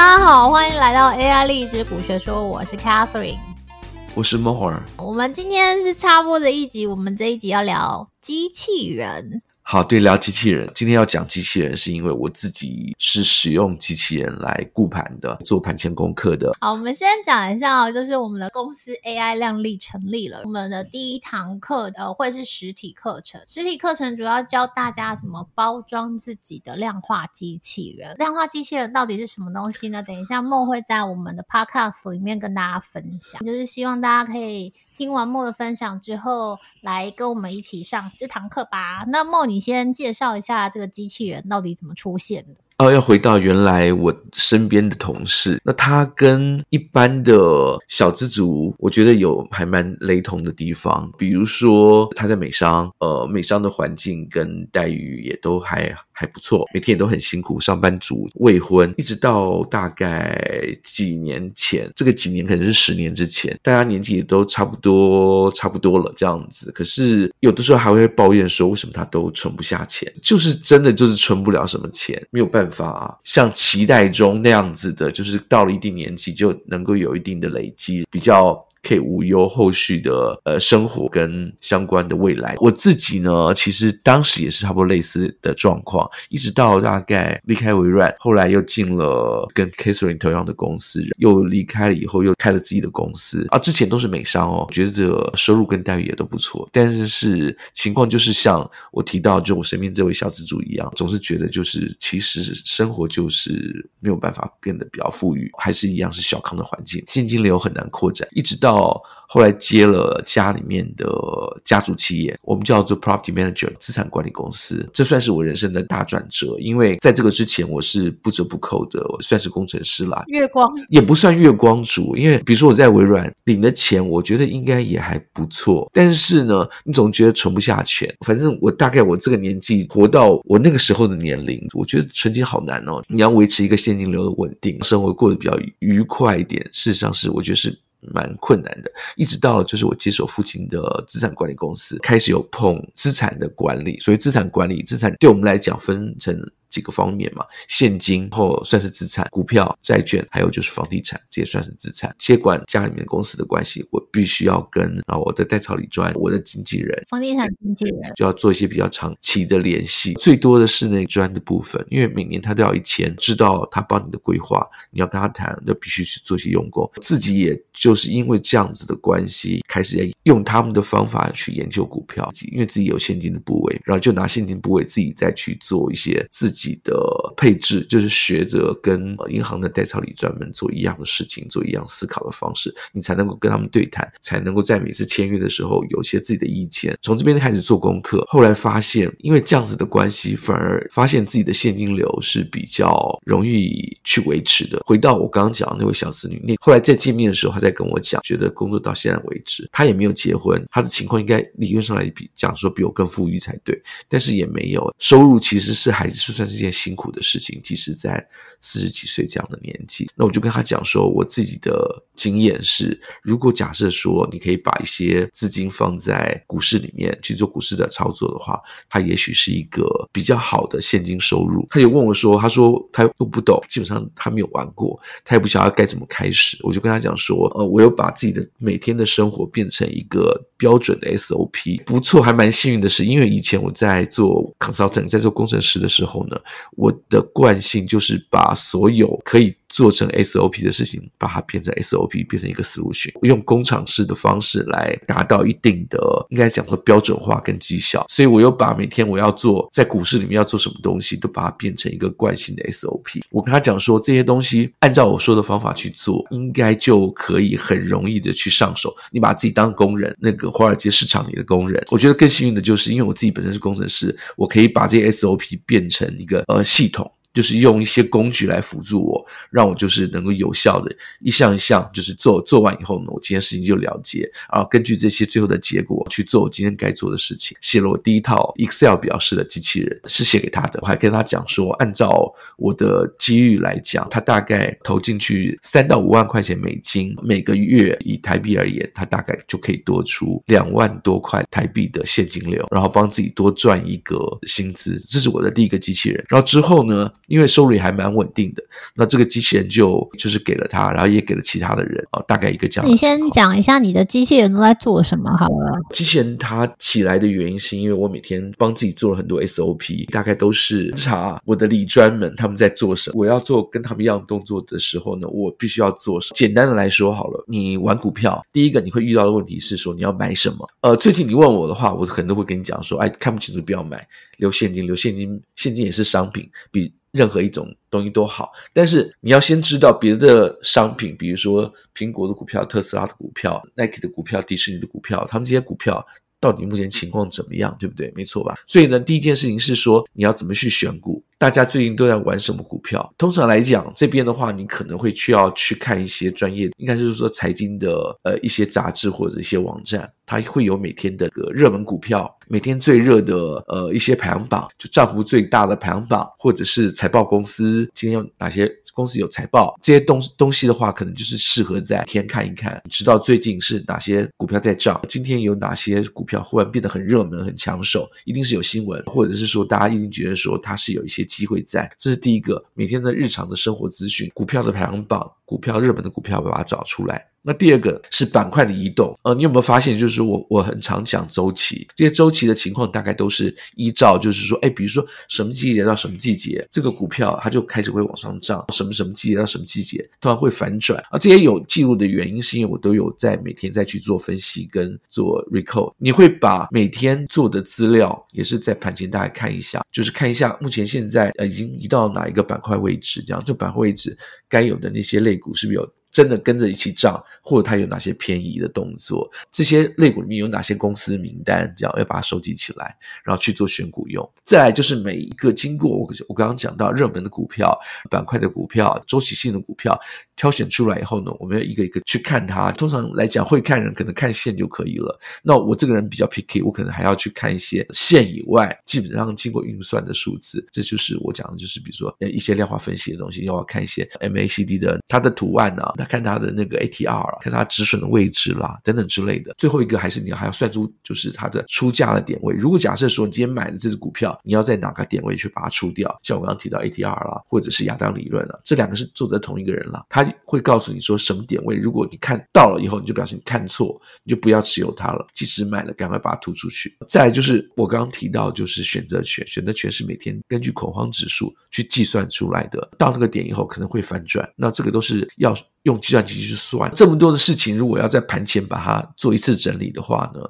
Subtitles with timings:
[0.00, 3.36] 大家好，欢迎来到 AI 励志股学说，我是 Catherine，
[4.14, 4.80] 我是 More。
[4.96, 9.42] 我们今天是插播的一集，我们这一集要聊机器人。
[9.72, 10.68] 好，对，聊机器人。
[10.74, 16.52] 今天要讲机器人，是因为我自己是使用机器人来顾盘的，做盘前功课的。
[16.60, 20.40] 好，我们先讲一下，就是我们的公司 AI 量力成立了。
[20.42, 28.16] 我们的第一堂课呃会是实体课程，实体课程主要教大家怎么包装自己的量化机器人。
[28.16, 30.02] 量化机器人到底是什么东西呢？
[30.02, 34.74] 等一下梦会在我们的 Podcast 里面跟大家分享，就是希望大家可以。
[35.00, 39.02] 听完莫的分享之后，来跟我们一起上这堂课吧。
[39.08, 42.60] 那莫，你先介绍一下这个机器人到底怎么出现的？
[42.76, 51.10] 哦，要回到原来我身边的同事，那他跟一般的小资族，我觉得有还蛮雷同的地方。
[51.16, 60.38] 比如说他在美商，呃，美商的环境跟待遇也都还还不错，每天也都很辛苦，上班族未婚，一直到大概
[60.82, 66.70] 几年前，这个几年可能是十年之前，大家年纪也都差不多差不多了这样子。
[66.72, 70.12] 可是有的时候还会抱怨说，为什么他都存不下钱？
[70.22, 72.90] 就是真的就是存不了什么钱，没有办法。
[72.90, 78.62] 啊像期待中那样子的，就是到了一定年纪就能够有一定的累积，比较。
[78.82, 82.56] 可以无忧后续的呃生活跟相关的未来。
[82.60, 93.58] 我自己呢，其实当时也是差不多类似的状况，一直到大概离开微软，后来又进了跟 Catherine 同样的公司，又离开了以后又开了自己的公司啊。
[93.58, 108.69] 之前都是美商哦，觉得收入跟待遇也都不错，但是是情况就是像我提到，就我身边这位小资主一样，总是觉得就是其实生活就是没有办法变得比较富裕，还是一样是小康的环境，现金流很难扩展，一直到。
[108.70, 111.06] 到后来接了家里面的
[111.64, 116.56] 家族企业，我们叫做 Property Manager 资产管理公司，这算是我人生的大转折。
[116.58, 120.24] 因为在这个之前，我是不折不扣的，算是工程师啦。
[120.28, 125.88] 月光也不算月光族，因为比如说我在微软领的钱，我觉得应该也还不错。
[125.92, 128.12] 但是呢，你总觉得存不下钱。
[128.26, 133.02] 反正我大概我这个年纪活到我那个时候的年龄，我觉得存钱好难哦。
[133.08, 136.60] 你要维持一个现金流的稳定，生活过得比较愉快一点。
[136.72, 137.78] 事实上是，我觉得是。
[138.00, 143.98] 蛮困难的，一直到就是我接手父亲的资产管理公司，开始有碰资产的管理。
[143.98, 146.38] 所以资产管理，资产对我们来讲分成。
[146.70, 152.14] 几个方面嘛，现金或算是资产，股票、债券，还有就是房地产，这也算是资产。
[152.18, 160.14] 接管家里面公司的关系，我必须要跟啊我的代操理专，我的经纪人，房地产经纪人，就要做一些比较长期的联系。
[160.14, 166.88] 最多的是那专的部分，因为每年他都要一签，知道他帮你的规划，你要跟他谈，那必须去做一些用功。
[167.00, 176.59] 自己也就是因为这样子的关系，开始要用他们的方法去研究股票，因为自己有现金的部位，然后就拿现金部位自己再去做一些自己。
[176.60, 176.92] 自己的
[177.38, 186.94] 配置就是学着跟银行的代操理专门做一样的事情，做一样思考的方式，你才能够跟他们对谈，才能够在每次签约的时候有些自己的意见。
[187.00, 194.82] 从这边开始做功课，后来发现，因为这样子的关系，反而发现自己的现金流是比较容易去维持的。
[194.84, 206.49] 回到我刚刚讲的那位小子女，那后来再见面的时候，他在跟我讲，觉得工作到现在为止，他也没有结婚，他的情况应该理论上来比讲说比我更富裕才对，但是也没有收入，其实是还是算。
[206.50, 208.26] 是件辛苦的事情，即使在
[208.60, 221.66] 四十几岁这样的年纪，那我就跟他讲说，我自己的经验是，如果假设说你可以把一些资金放在股市里面去做股市的操作的话，它也许是一个比较好的现金收入。
[221.70, 226.58] 他也问我说，他说他又不懂，基本上他没有玩过，他也不晓得该怎么开始。
[226.62, 236.39] 我就跟他讲说，呃，我有把自己的每天的生活变成一个标准的 SOP，不错，还蛮幸运的是，因为以前我在做 consultant，在做工程师的时候呢。
[236.72, 245.98] 我的惯性就是把所有可以做成 SOP 的事情，把它变成 SOP，变成一个 solution，用工厂式的方式来达到一定的，
[246.28, 248.04] 应该讲说标准化跟绩效。
[248.08, 253.22] 所以我又把每天我要做在股市里面要做什么东西，都把它变成一个惯性的 SOP。
[253.30, 258.94] 我跟他讲说，这些东西按照我说的方法去做，应该就可以很容易的去上手。
[259.12, 261.80] 你把自己当工人，那个华尔街市场里的工人。
[261.90, 267.08] 我觉得更幸运的就是，因为我自己本身是工程师，我可以把这些 SOP 变成一个呃系统。
[267.32, 277.56] 就是用一些工具来辅助我，让我就是能够有效的一项一项就是做做完以后呢，我今天事情就了结，然后根据这些最后的结果去做我今天该做的事情。
[277.60, 294.16] 写了我第一套 Excel 表示的机器人是写给他的，我还跟他讲说，按照我的机遇来讲，他大概投进去三到五万块钱美金，每个月以台币而言，他大概就可以多出两万多块台币的现金流，然后帮自己多赚一个
[294.46, 294.98] 薪资。
[295.08, 296.24] 这是我的第一个机器人。
[296.28, 298.62] 然后之后呢，因为收入也还蛮稳定的。
[298.94, 302.90] 那这个机器人就就是给了他，然后也给了其他的人啊，大概一个这样。
[302.90, 305.78] 你先讲一下你的机器人都在做什么好了。
[305.92, 316.34] 机器人它起来的原因是因为我每天帮自己做了很多 SOP，大概都是查我的理专们他们在做什么，我要做跟他们一样动作的时候呢，我必须要做什么。
[316.34, 320.68] 简单的来说好了，你玩股票，第一个你会遇到的问题是说你要买什么。
[320.80, 324.06] 呃，最近你问我的话，我可能会跟你讲说，哎，看不清楚不要买，
[324.38, 328.52] 留现金，留现金，现金也是商品，比任何一种东西都好。
[328.72, 336.06] 但是你要先知道别的商品，比如说苹果的股票、特斯拉的股票、Nike 的股票、迪士尼的股票，他们这些股票。
[336.40, 338.12] 到底目前情况怎么样，对不对？
[338.16, 338.54] 没错吧？
[338.66, 341.22] 所以呢，第一件事情是说你要怎么去选股。
[341.38, 343.14] 大家最近都在玩什么股票？
[343.16, 353.34] 通常来讲，这边的话，你可能会需要去看一些专业，应该就是说财经的呃一些杂志或者一些网站，它会有每天的个热门股票，每天最热的
[353.68, 358.70] 呃一些排行榜，就涨幅最大的排行榜，或者是财报公司今天有哪些。
[358.94, 371.90] 公司有财报，这些东东西的话，可能就是适合在天看一看，知道最近是哪些股票在涨，今天有哪些股票忽然变得很热门、很抢手，一定是有新闻，或者是说大家一定觉得说它是有一些机会在。
[371.98, 377.26] 这是第一个，每天的日常的生活资讯，股票的排行榜，股票热门的股票，把它找出来。
[377.42, 391.18] 那第二个是板块的移动，呃，你有没有发现，就是我我很常讲周期，这些周期的情况大概都是依照，就是说，哎，比如说什么季节到什么季节，这个股票它就开始会往上涨，什么什么季节到什么季节突然会反转啊。
[391.18, 404.14] 这些有记录的原因是因为我都有在每天再去做分析跟做 recall，你会把每天做的资料也是在盘前大概看一下，就是看一下目前现在呃已经移到哪一个板块位置，这样这板块位置
[404.46, 405.92] 该有的那些类股是不是有。
[406.12, 409.30] 真的跟着一起涨，或者它有哪些偏移的动作？
[409.52, 411.72] 这些类股里面有哪些公司名单？
[411.76, 414.28] 这样要把它收集起来，然后去做选股用。
[414.44, 417.78] 再来就是每一个经过我我刚刚讲到热门的股票、
[418.10, 419.98] 板块的股票、周期性的股票，
[420.36, 422.72] 挑选出来以后呢，我们要一个一个去看它。
[422.72, 425.18] 通常来讲，会看人可能看线就可以了。
[425.42, 430.66] 那我这个人比较 picky，我可能还要去看一些线以外，基本上经过运算的数字。
[430.72, 435.94] 这就是我讲的，就是比如说呃一些量化分析的东西，要看一些 MACD 的它的图案啊。
[436.04, 439.54] 看它的那个 ATR 看它止损的位置啦，等等之类的。
[439.58, 442.54] 最后一个还是你还要算出，就是它的出价的点位。
[442.54, 446.18] 如果假设说你今天买的这只股票，你要在哪个点位去把它出掉？
[446.22, 451.76] 像我刚刚提到 ATR 啦，或者是亚当理论啦，这两个是作者同一个人啦，他会告诉你说什么点位。
[451.76, 455.26] 如果你看到了以后，你就表示你看错，你就不要持有它了。
[455.34, 456.96] 即使买了，赶快把它吐出去。
[457.08, 462.88] 再就是我刚刚提到，就是选择权，选择权是每天根据恐慌指数去计算出来的。
[462.98, 465.56] 到那个点以后可能会反转，那这个都是要。
[465.90, 470.40] 用计算机去算这么多的事情，如果要在盘前把它做一次整理的话呢，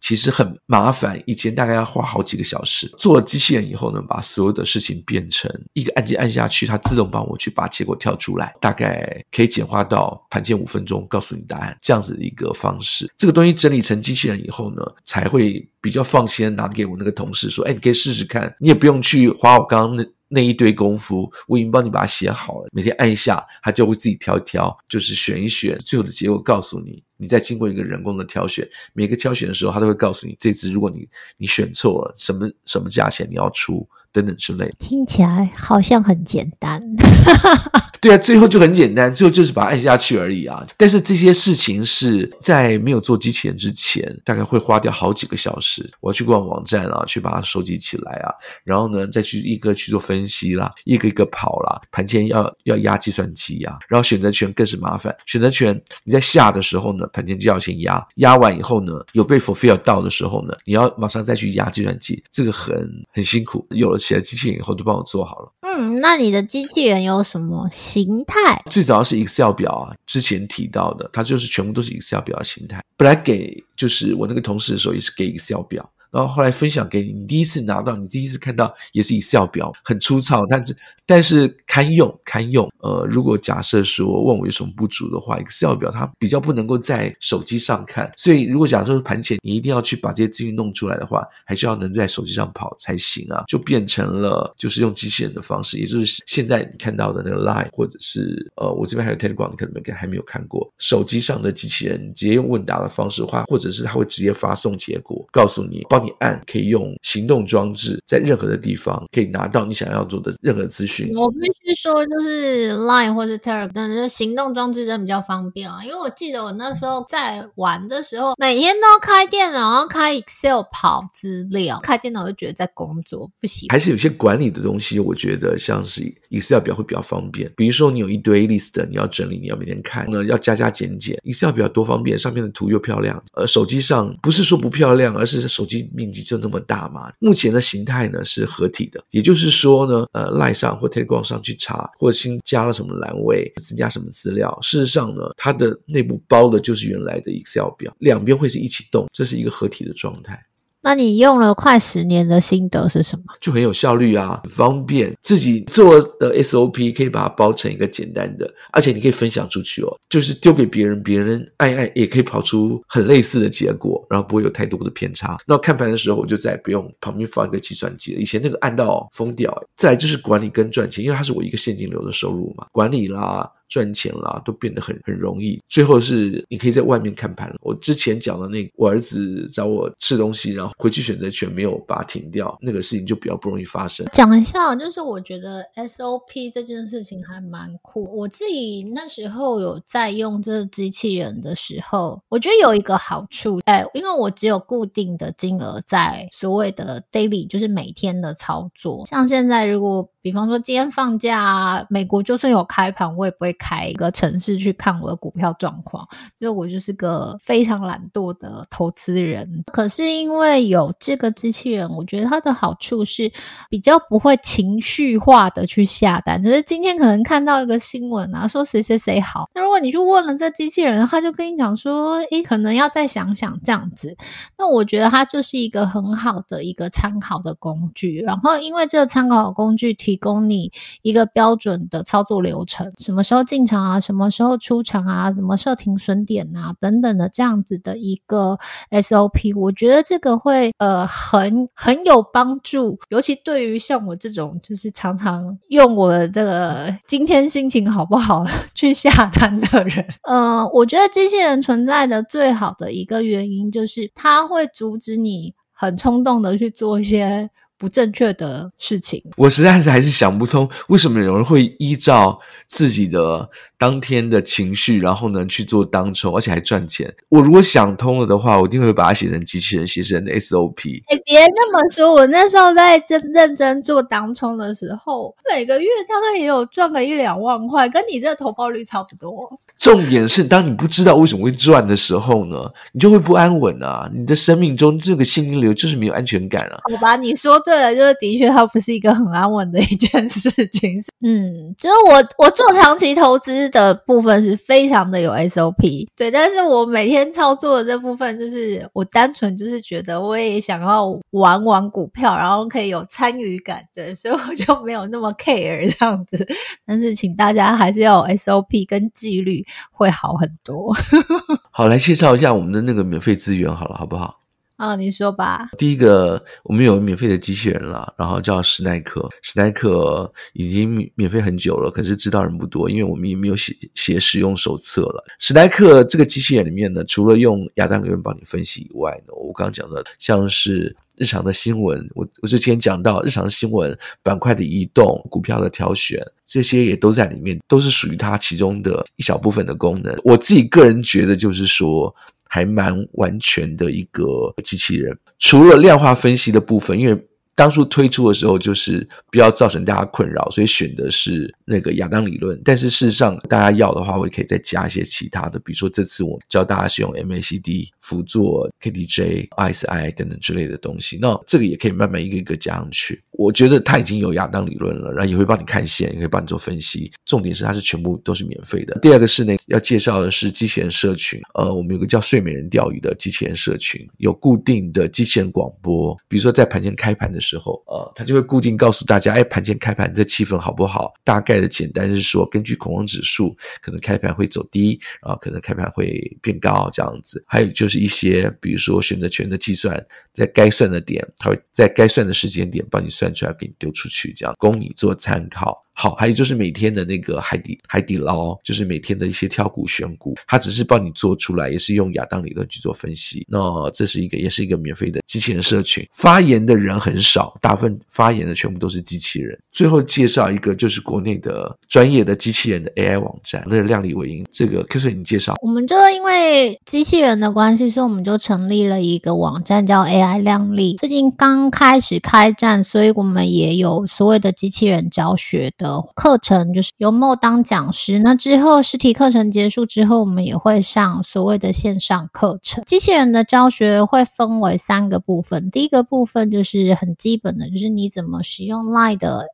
[0.00, 1.20] 其实很麻烦。
[1.26, 13.10] 以前大概要花好几个小时，做了机器人以后呢，把所有的事情变成一个按键按下去，它自动帮我去把结果跳出来，大概可以简化到盘前五分钟告诉你答案这样子的一个方式。
[13.16, 27.04] 这个东西整理成机器人以后呢，才会比较放心拿给我那个同事说：“哎，你可以试试看，你也不用去花我刚刚那。”那一堆功夫，我已经帮你把它写好了，每天按一下，它就会自己挑一挑，就是选一选，最后的结果告诉你。
[27.18, 31.06] 你再经过一个人工的挑选，每个挑选的时候，它都会告诉你，这次如果你
[31.36, 33.86] 你选错了，什么什么价钱你要出。
[34.12, 36.82] 等等之类的，听起来好像很简单。
[38.02, 40.66] 对啊，最后就很简单，最后就是把它按下去而已啊。
[40.76, 45.88] 但是这些事情是在没有做机器人之前，大概会花掉好几个小时。
[46.00, 51.80] 我要去逛网站啊，去把它收集起来啊，然后呢，再去一个去做分析啦，一个一个跑啦。
[51.92, 55.14] 盘前要要压计算机呀，然后选择权更是麻烦。
[55.26, 62.74] 选择权你在下的时候呢，盘前就要先压，压完以后呢，有被 fulfill 到的时候呢，你要马上再去压计算机，这个很
[63.12, 63.64] 很辛苦。
[63.70, 64.01] 有了。
[64.02, 65.52] 写了机器人以后就帮我做好了。
[65.60, 68.62] 嗯，那你的机器人有什么形态？
[68.70, 72.82] 最早是 Excel 表啊，之前提到的，它就是全部都是 Excel 表的形态。
[72.96, 75.88] 本来给就是我那个同事的时候也是给 Excel 表。
[76.12, 80.76] 然后后来分享给你，你第一次拿到，你第一次看到也是 Excel 表，很粗糙，但是
[81.06, 82.70] 但是堪用堪用。
[82.78, 106.01] 呃，如果假设说问我有什么不足的话，Excel 表它比较不能够在手机上看，所以如果假设说盘前你一定要去把这些资讯弄出来的话，还是要能在手机上跑才行啊，就变成了就是用机器人的方式，也就是现在你看到的那个 Line 或者是呃我这边还有 Telegram，你可能没还没有看过手机上的机器人，直接用问答的方式的话，或者是它会直接发送结果，告诉你报。
[106.02, 111.10] 帮你按，可以用行动装置，在任何的地方可以拿到你想要做的任何资讯。
[111.14, 123.68] 我必须说，就是 Line 或者 Telegram 的行动装置真的比较方便啊，因为我记得我那时候在玩的时候，每天都开电脑，然后开 Excel 跑资料，开电脑就觉得在工作，不行。
[123.70, 127.50] 还是有些管理的东西，我觉得像是 Excel 表会比较方便。
[127.56, 133.22] 比如说你有一堆 list，你要整理，你要每天看，呢要加加减减，Excel 表多方便，上面的图又漂亮。
[133.34, 137.12] 呃，手机上不是说不漂亮，而是手机面积就那么大嘛。
[137.18, 150.42] 目前的形态呢是合体的，也就是说呢，呃赖上或 Telegram 上去查，或者新加了什么栏位，增加什么资料，事实上呢，它的内部包的就是原来的 Excel 表，两边会是一起动，这是一个合体的状态。
[150.82, 153.24] 那你用了快十年的心得是什么？
[153.40, 155.16] 就很有效率啊，很方便。
[155.20, 165.38] 自己做的 SOP 可以把它包成一个简单的，而且你可以分享出去哦，就是丢给别人，别人按按也可以跑出很类似的结果，然后不会有太多的偏差。
[165.46, 168.20] 那看盘的时候，我就再也不用旁边放一个计算机了。
[168.20, 169.52] 以前那个按到疯掉。
[169.76, 173.50] 再来就是管理跟赚钱，因为它是我一个现金流的收入嘛，管理啦。
[173.72, 175.58] 赚钱啦，都变得很很容易。
[175.66, 177.56] 最后是你可以在外面看盘了。
[177.62, 184.06] 我之前讲的那，我儿子找我吃东西，然后回去选择权没有把它停掉，那个事情就比较不容易发生。
[184.12, 188.04] 讲一下，就是我觉得 SOP 这件事情还蛮酷。
[188.14, 199.06] 我自己那时候有在用这个机器人的时候，我觉得有一个好处，哎，因为我只有固定的金额在所谓的 daily，就是每天的操作。
[199.06, 206.06] 像现在如果比方说今天放假，美国就算有开盘，我也不会开一个城市去看我的股票状况，
[206.38, 209.64] 所以我就是个非常懒惰的投资人。
[209.72, 213.30] 可是因为有这个机器人，我觉得它的好处是
[213.68, 216.40] 比较不会情绪化的去下单。
[216.40, 224.16] 就是今天可能看到一个新闻啊，说谁谁谁好，那如果你去问了这机器人，他就跟你讲说，诶，可能要再想想这样子。
[224.56, 228.20] 那我觉得它就是一个很好的一个参考的工具。
[228.20, 238.58] 然后因为这个参考的工具提提供你一个标准的操作流程，什么时候进场啊，什么时候出场啊，怎么设停损点啊，等等的这样子的一个
[238.90, 257.48] SOP，我觉得这个会呃很很有帮助，尤其对于像我这种就是常常用我的这个今天心情好不好去下单的人，嗯、我觉得机器人存在的最好的一个原因就是它会阻止你很冲动的去做一些。
[257.82, 263.50] 不正确的事情，我实在是还是想不通，为什么有人会依照自己的
[263.82, 267.12] 当天的情绪，然后呢去做当冲，而且还赚钱。
[267.28, 271.02] 我如果想通了的话，我一定会把它写成机器人，写成 SOP。
[271.08, 279.50] 哎，别那么说，我那时候在真认真做当冲的时候，每个月大概也有赚个一两万块，跟你这个投报率差不多。
[279.80, 284.08] 重点是，当你不知道为什么会赚的时候呢，你就会不安稳啊！
[284.14, 286.78] 你的生命中这个现金流就是没有安全感啊！
[286.88, 291.02] 好吧，你说对了，就是的确它不是一个很安稳的一件事情。
[291.24, 306.46] 嗯，就是我我做长期投资的部分是非常的有 SOP，对，但是我每天操作的这部分就是我单纯就是觉得我也想要玩玩股票，然后可以有参与感，对，所以我就没有那么 care 这样子。
[306.86, 309.64] 但是请大家还是要有 SOP 跟纪律。
[309.90, 310.92] 会好很多。
[311.70, 314.41] 好，来介绍一下我们的那个免费资源，好了，好不好？
[314.82, 315.68] 啊，你说吧。
[315.78, 319.30] 第一个，我们有免费的机器人了，然后叫史奈克。
[319.40, 325.24] 史奈克已经免费很久了，可是知道人不多，因为我们也没有写写使用手册了。
[325.38, 330.96] 史奈克这个机器人里面呢，除了用亚当理论帮你分析以外呢，我刚刚讲的像是。
[331.16, 340.18] 日常的新闻，我我之前讲到日常新闻板块的移动、股票的挑选，这些也都在里面，都是属于它其中的一小部分的功能。
[340.24, 342.12] 我自己个人觉得，就是说
[342.54, 344.22] 还蛮完全的一个
[344.62, 347.26] 机器人，除了量化分析的部分，因为。
[347.54, 352.60] 当初推出的时候，就是不要造成大家困扰，所以选的是那个亚当理论。
[352.64, 361.18] 但是事实上，大家要的话，我也可以再加一些其他的，比如说这次我教大家使用 MACD 辅助 KDJ、RSI 等等之类的东西。
[361.20, 363.22] 那这个也可以慢慢一个一个加上去。
[363.32, 367.10] 我觉得它已经有亚当理论了，然后也会帮你看线，也可以帮你做分析。
[367.24, 368.98] 重点是它是全部都是免费的。
[369.00, 371.40] 第二个是呢，要介绍的是机器人社群。
[371.54, 381.12] 呃，我们有个叫睡美人钓鱼的机器人社群，有固定的机器人广播，比如说在盘前开盘的时候，呃，他就会固定告诉大家，哎，盘前开盘这气氛好不好？
[381.24, 387.42] 大概的简单是说，根据恐慌指数，可能开盘会走低，啊可能开盘会变高这样子。
[387.46, 390.04] 还有就是一些，比如说选择权的计算，
[390.34, 395.80] 在该算的点，它会在该算的时间点帮你算出来，给你丢出去，这样供你做参考。
[395.94, 403.46] 好，还有就是每天的那个海底海底捞，就是每天的一些挑股选股，它只是帮你做出来，也是用亚当理论去做分析。
[403.48, 409.58] 那这是一个，也是一个免费的机器人社群，发言的人很少，大部分发言的全部都是机器人。
[409.70, 414.44] 最后介绍一个，就是国内的专业的机器人的 AI 网站，那个量力为营。
[414.50, 420.96] 这个 Q 水你介绍，我们就因为机器人的关系，所以我们就成立了一个网站，叫 AI 量力。
[420.96, 428.20] 最近刚开始开战，所以我们也有所谓的机器人教学的课程，就是由莫当讲师。
[428.20, 432.84] 那之后实体课程结束之后，我们也会上所谓的线上课程。
[432.86, 439.46] 机器人的教学会分为三个部分，第一个部分就是很基本的，就是你怎么使用 Line 的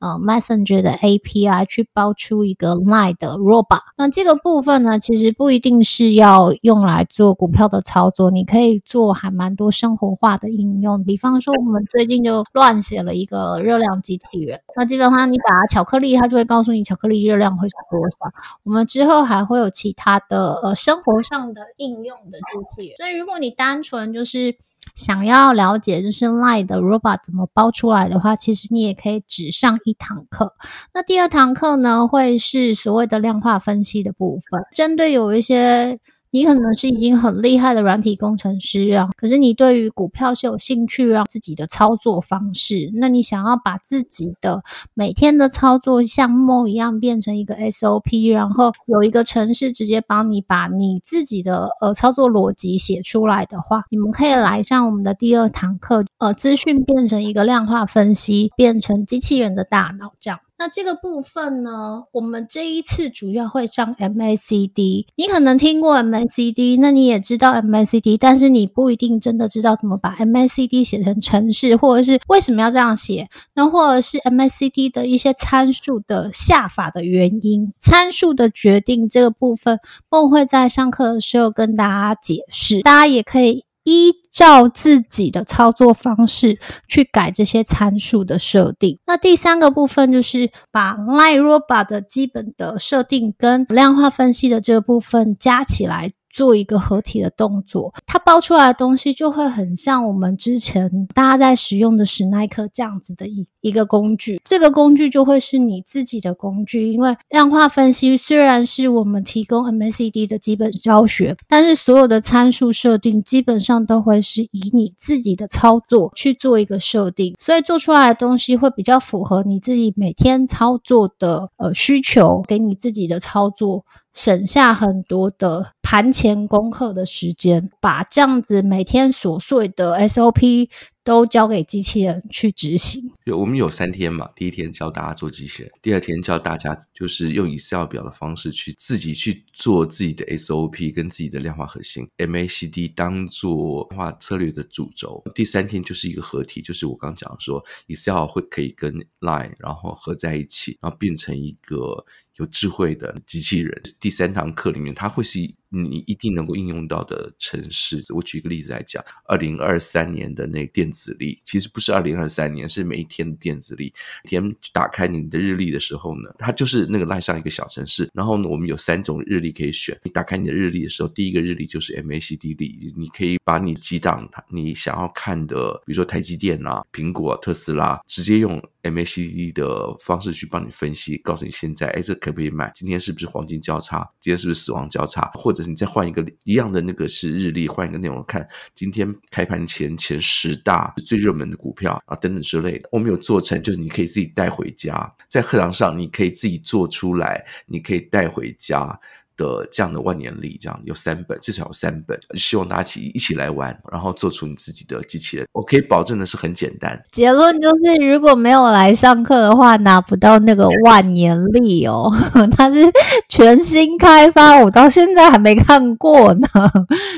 [0.00, 3.82] 呃 Messenger 的 API 去包出一个 Line 的 Robot。
[3.96, 11.04] 那这个部分呢，其实不一定是要用来做股票的操作，你可以做还蛮多生活化的应用。
[11.04, 18.32] 比方说，我们最近就乱写了一个热量机器人，那基本上你把它巧克力，它就会告诉你巧克力热量会是多少。
[18.62, 22.96] 我们之后还会有其他的呃生活上的应用的机器人。
[22.96, 24.56] 所以，如果你单纯就是
[24.94, 30.54] 想要了解就是 Line 的 Robot 怎么包出来的话，其实你也可以只上一堂课。
[30.94, 36.00] 那第二堂课呢，会是所谓的量化分析的部分，针对有一些。
[36.36, 44.62] 你可能是已经很厉害的软体工程师啊，可是你对于股票是有兴趣，让自己的操作方式，那你想要把自己的
[44.92, 60.38] 每天的操作像梦一样变成一个 SOP，然后有一个程式直接帮你把你自己的呃操作逻辑写出来的话，你们可以来上我们的第二堂课，呃，资讯变成一个量化分析，变成机器人的大脑这样。
[60.58, 65.06] 那这个部分呢，我们这一次主要会上 MACD。
[65.14, 83.65] 你可能听过 MACD，那你也知道 MACD，但是你不一定真的知道怎么把 MACD 写成程式，或者是为什么要这样写，那或者是 MACD 的一些参数的下法的原因，参数的决定这个部分，我会在上课的时候跟大家解释，大家也可以。
[83.86, 88.98] 依照自己的操作方式去改这些参数的设定。
[89.06, 96.12] 那第三个部分就是把 Line Robot 的基本的设定跟量化分析的这个部分加起来。
[96.36, 104.38] 做一个合体的动作，它包出来的东西就会很像我们之前大家在使用的史耐克这样子的一一个工具。
[104.44, 123.86] 这个工具就会是你自己的工具，因为量化分析虽然是我们提供 MACD 的基本教学，但是所有的参数设定基本上都会是以你自己的操作去做一个设定，所以做出来的东西会比较符合你自己每天操作的呃需求，给你自己的操作。
[124.16, 130.70] 省下很多的盘前功课的时间，把这样子每天琐碎的 SOP
[131.06, 133.12] 都交给机器人去执行。
[133.26, 145.22] 有，我们有三天嘛，第一天教大家做机器人，第二天教大家就是用 Excel 表的方式去自己去做自己的 SOP 跟自己的量化核心 MACD 当做量化策略的主轴。
[145.32, 152.04] 第三天就是一个合体，就是我刚讲说 Excel 会可以跟 Line 然后合在一起，然后变成一个。
[152.36, 158.02] 有智慧的机器人，第三堂课里面，它会是你一定能够应用到的城市。
[158.14, 163.92] 我举一个例子来讲，二零二三年的那电子历，其实不是二零二三年，是每一天的电子历。
[164.24, 168.08] 每天打开你的日历的时候呢，它就是那个赖上一个小城市。
[168.14, 169.98] 然后呢，我们有三种日历可以选。
[170.04, 182.70] 你打开你的日历的时候，第一个日历就是 MACD 历，你可以把你几档你想要看的，比如说台积电啊、苹果、特斯拉，直接用 MACD 的方式去帮你分析，告诉你现在，哎，这可不可以买？
[182.74, 184.08] 今天是不是黄金交叉？
[184.20, 185.30] 今天是不是死亡交叉？
[185.34, 192.88] 或者你再换一个一样的那个是日历，换一个内容看今天开盘前前十大最热门的股票啊等等之类的。
[192.92, 198.98] 我们有做成，就是你可以自己带回家，在课堂上你可以自己做出来，你可以带回家。
[199.36, 205.46] 的这样的万年历，这样有三本，最少有三本，希望大家一起一起来玩，然后做出你自己的机器人。
[205.52, 207.00] 我可以保证的是很简单。
[207.12, 212.10] 结论就是，如果没有来上课的话，拿不到那个万年历哦。
[212.56, 212.90] 它是
[213.28, 216.48] 全新开发，我到现在还没看过呢。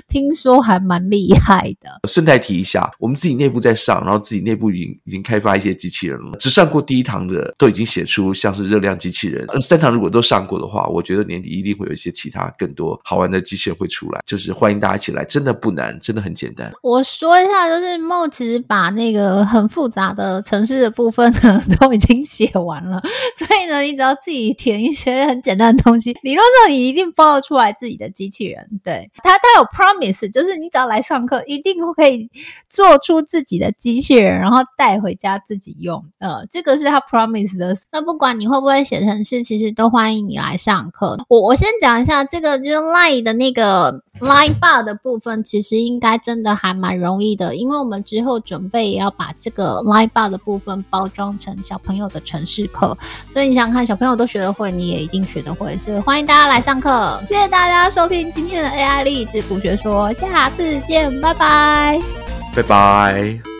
[0.08, 2.08] 听说还蛮厉害的。
[2.08, 6.36] 顺带提一下，我们自己内部在上，然后自己内部已经已经开发一些机器人了。
[6.38, 9.46] 只上过第一堂的都已经写出像是热量机器人。
[9.60, 12.07] 三堂如果都上过的话，我觉得年底一定会有一些。
[12.10, 16.72] 其他更多好玩的机器人会出来，就是欢迎大家一起来，真的不难，真的很简单。
[16.82, 23.00] 我说一下，就是梦其实把那个很复杂的程式的部分呢 都已经写完了，
[23.36, 28.68] 所以呢，你只要自己填一些很简单的东西，理论上你一定包得出来自己的机器人。
[28.82, 32.30] 对，他，他有 promise，就是你只要来上课，一定可以
[32.68, 36.04] 做出自己的机器人，然后带回家自己用。
[36.18, 37.74] 呃，这个是他 promise 的。
[37.92, 41.18] 那不管你会不会写程式，其实都欢迎你来上课。
[41.28, 52.96] 我我先讲一下这个，就是 Line 的那个 Line Bar 的部分，其实应该真的还蛮容易的，因为我们之后准备也要把这个 Line Bar 的部分包装成小朋友的城市课，
[53.32, 55.76] 所以你想想看，小朋友都学得会，你也一定学得会。
[55.84, 62.00] 所以欢迎大家来上课，谢谢大家收听今天的 AI 励志股学说，下次见，拜拜，
[62.54, 63.57] 拜拜。